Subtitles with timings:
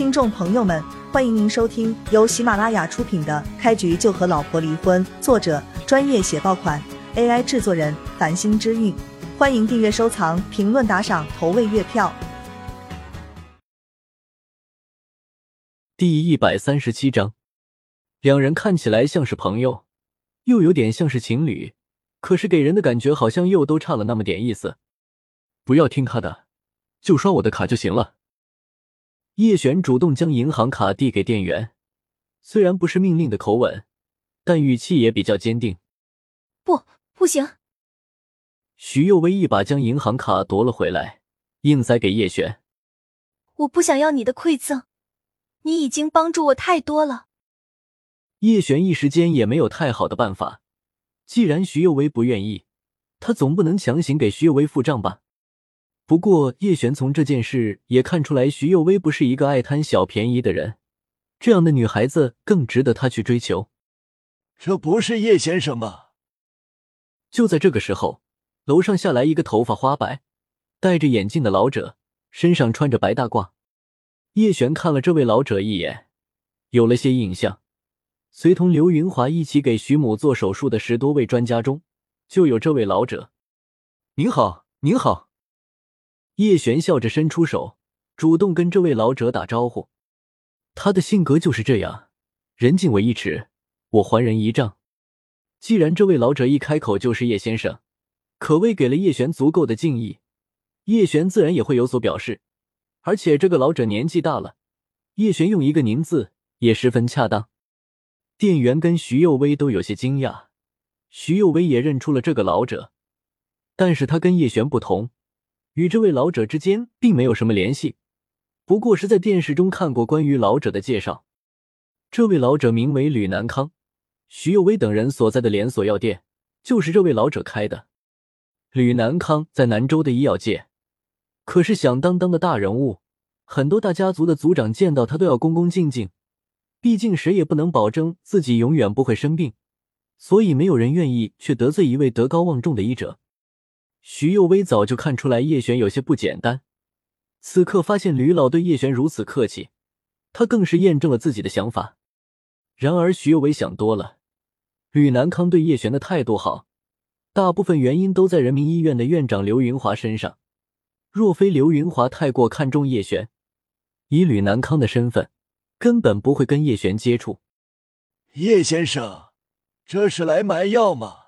[0.00, 6.82] 听众朋友们，欢迎您收听由喜马拉雅出品的《开局就和老婆离婚》，作者专业写爆款
[7.16, 8.94] ，AI 制作人繁星之韵。
[9.36, 12.10] 欢迎订阅、收藏、评论、打赏、投喂月票。
[15.98, 17.34] 第一百三十七章，
[18.22, 19.84] 两人看起来像是朋友，
[20.44, 21.74] 又有点像是情侣，
[22.22, 24.78] 可是给人的感觉好像又都差了那么点意思。
[25.62, 26.44] 不要听他的，
[27.02, 28.14] 就刷我的卡就行了。
[29.40, 31.70] 叶璇主动将银行卡递给店员，
[32.42, 33.86] 虽然不是命令的口吻，
[34.44, 35.78] 但语气也比较坚定。
[36.62, 36.82] 不，
[37.14, 37.48] 不行！
[38.76, 41.22] 徐幼薇一把将银行卡夺了回来，
[41.62, 42.60] 硬塞给叶璇。
[43.56, 44.82] 我不想要你的馈赠，
[45.62, 47.28] 你已经帮助我太多了。
[48.40, 50.60] 叶璇一时间也没有太好的办法，
[51.24, 52.66] 既然徐幼薇不愿意，
[53.18, 55.22] 他总不能强行给徐幼薇付账吧。
[56.10, 60.74] 不过，叶璇从这件事也看出来，徐幼薇不是一个爱贪小便宜的人。
[61.38, 63.70] 这样的女孩子更值得他去追求。
[64.58, 66.06] 这不是叶先生吗？
[67.30, 68.22] 就在这个时候，
[68.64, 70.22] 楼上下来一个头发花白、
[70.80, 71.96] 戴着眼镜的老者，
[72.32, 73.50] 身上穿着白大褂。
[74.32, 76.08] 叶璇看了这位老者一眼，
[76.70, 77.60] 有了些印象。
[78.32, 81.82] 随同刘云华一起给徐母做手术的十多位专家中，
[82.26, 83.30] 就有这位老者。
[84.16, 85.29] 您好，您好。
[86.40, 87.76] 叶璇笑着伸出手，
[88.16, 89.90] 主动跟这位老者打招呼。
[90.74, 92.08] 他的性格就是这样，
[92.56, 93.48] 人敬我一尺，
[93.90, 94.78] 我还人一丈。
[95.58, 97.80] 既然这位老者一开口就是叶先生，
[98.38, 100.20] 可谓给了叶璇足够的敬意，
[100.84, 102.40] 叶璇自然也会有所表示。
[103.02, 104.56] 而且这个老者年纪大了，
[105.16, 107.50] 叶璇用一个“您”字也十分恰当。
[108.38, 110.46] 店员跟徐幼薇都有些惊讶，
[111.10, 112.92] 徐幼薇也认出了这个老者，
[113.76, 115.10] 但是他跟叶璇不同。
[115.74, 117.96] 与这位老者之间并没有什么联系，
[118.64, 121.24] 不过是在电视中看过关于老者的介绍。
[122.10, 123.70] 这位老者名为吕南康，
[124.28, 126.24] 徐有为等人所在的连锁药店
[126.64, 127.86] 就是这位老者开的。
[128.72, 130.66] 吕南康在南州的医药界
[131.44, 132.98] 可是响当当的大人物，
[133.44, 136.10] 很多大家族的族长见到他都要恭恭敬敬，
[136.80, 139.52] 毕竟谁也不能保证自己永远不会生病，
[140.18, 143.19] 所以没有人愿意去得罪一位德高望重的医者。
[144.02, 146.62] 徐幼薇早就看出来叶璇有些不简单，
[147.40, 149.68] 此刻发现吕老对叶璇如此客气，
[150.32, 151.96] 他更是验证了自己的想法。
[152.76, 154.16] 然而徐幼薇想多了，
[154.90, 156.66] 吕南康对叶璇的态度好，
[157.32, 160.38] 大部分原因都在人民医院的院长刘云华身上。
[161.10, 163.28] 若非刘云华太过看重叶璇，
[164.08, 165.28] 以吕南康的身份，
[165.78, 167.40] 根本不会跟叶璇接触。
[168.34, 169.30] 叶先生，
[169.84, 171.19] 这是来买药吗？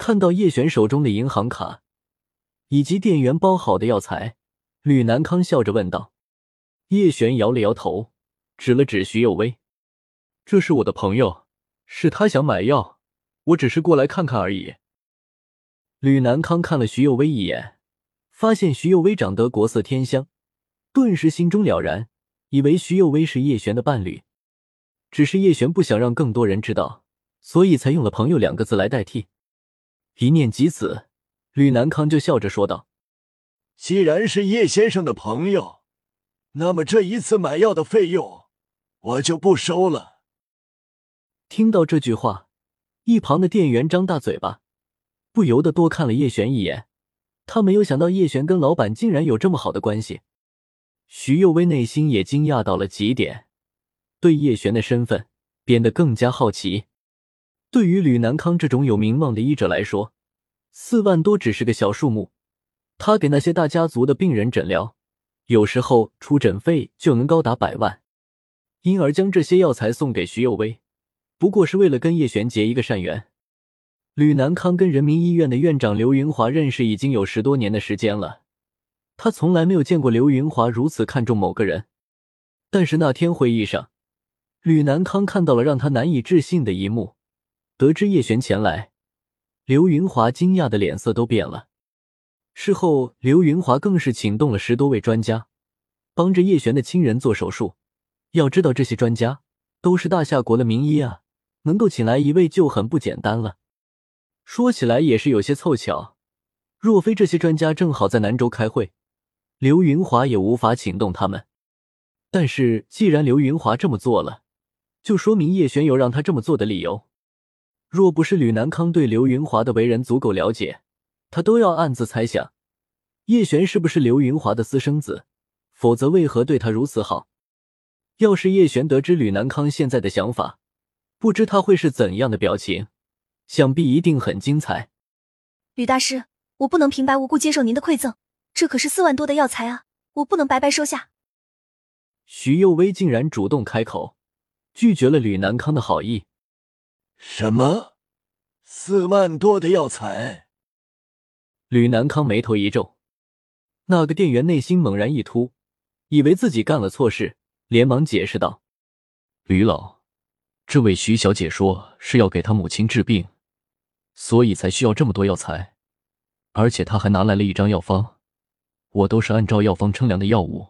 [0.00, 1.82] 看到叶璇手中的银行卡，
[2.68, 4.34] 以及店员包好的药材，
[4.80, 6.14] 吕南康笑着问道。
[6.88, 8.10] 叶璇摇了摇头，
[8.56, 9.58] 指了指徐有威
[10.46, 11.44] ：“这是我的朋友，
[11.84, 12.98] 是他想买药，
[13.44, 14.76] 我只是过来看看而已。”
[16.00, 17.76] 吕南康看了徐有威一眼，
[18.30, 20.28] 发现徐有威长得国色天香，
[20.94, 22.08] 顿时心中了然，
[22.48, 24.22] 以为徐有威是叶璇的伴侣。
[25.10, 27.04] 只是叶璇不想让更多人知道，
[27.42, 29.26] 所以才用了“朋友”两个字来代替。
[30.16, 31.08] 一念及此，
[31.52, 32.86] 吕南康就笑着说道
[33.76, 35.80] ：“既然是叶先生的朋友，
[36.52, 38.44] 那么这一次买药的费用
[39.00, 40.20] 我就不收了。”
[41.48, 42.48] 听到这句话，
[43.04, 44.60] 一旁的店员张大嘴巴，
[45.32, 46.86] 不由得多看了叶璇一眼。
[47.46, 50.20] 他没有想到叶璇跟老板竟然有这么好的关系。
[51.08, 53.46] 徐幼薇内心也惊讶到了极点，
[54.20, 55.26] 对叶璇的身份
[55.64, 56.84] 变得更加好奇。
[57.70, 60.12] 对于吕南康这种有名望的医者来说，
[60.72, 62.32] 四万多只是个小数目。
[62.98, 64.96] 他给那些大家族的病人诊疗，
[65.46, 68.02] 有时候出诊费就能高达百万。
[68.82, 70.80] 因而将这些药材送给徐有为，
[71.38, 73.28] 不过是为了跟叶璇结一个善缘。
[74.14, 78.42] 吕南康跟人民医院的院长刘云华认识已经有十多年的时间了，
[79.16, 81.84] 他从来没有见过刘云华如此看重某个人。
[82.68, 83.90] 但是那天会议上，
[84.62, 87.14] 吕南康看到了让他难以置信的一幕。
[87.80, 88.90] 得知叶璇前来，
[89.64, 91.68] 刘云华惊讶的脸色都变了。
[92.52, 95.46] 事后，刘云华更是请动了十多位专家，
[96.12, 97.76] 帮着叶璇的亲人做手术。
[98.32, 99.40] 要知道，这些专家
[99.80, 101.22] 都是大夏国的名医啊，
[101.62, 103.56] 能够请来一位就很不简单了。
[104.44, 106.18] 说起来也是有些凑巧，
[106.78, 108.92] 若非这些专家正好在南州开会，
[109.56, 111.46] 刘云华也无法请动他们。
[112.30, 114.42] 但是，既然刘云华这么做了，
[115.02, 117.06] 就说明叶璇有让他这么做的理由。
[117.90, 120.80] 若不是吕南康对刘云华的为人足够了解，
[121.28, 122.52] 他都要暗自猜想，
[123.24, 125.24] 叶璇是不是刘云华的私生子，
[125.72, 127.26] 否则为何对他如此好？
[128.18, 130.60] 要是叶璇得知吕南康现在的想法，
[131.18, 132.86] 不知他会是怎样的表情？
[133.48, 134.90] 想必一定很精彩。
[135.74, 136.26] 吕大师，
[136.58, 138.14] 我不能平白无故接受您的馈赠，
[138.54, 139.82] 这可是四万多的药材啊，
[140.12, 141.10] 我不能白白收下。
[142.24, 144.14] 徐幼薇竟然主动开口，
[144.74, 146.22] 拒绝了吕南康的好意。
[147.22, 147.98] 什么？
[148.64, 150.46] 四万多的药材？
[151.68, 152.96] 吕南康眉头一皱，
[153.84, 155.52] 那个店员内心猛然一突，
[156.08, 157.36] 以为自己干了错事，
[157.68, 158.62] 连忙解释道
[159.44, 160.00] ：“吕老。”
[160.66, 163.28] 这位徐小姐说是要给她母亲治病，
[164.14, 165.76] 所以才需要这么多药材，
[166.52, 168.16] 而且她还拿来了一张药方，
[168.88, 170.69] 我都是按照药方称量的药物。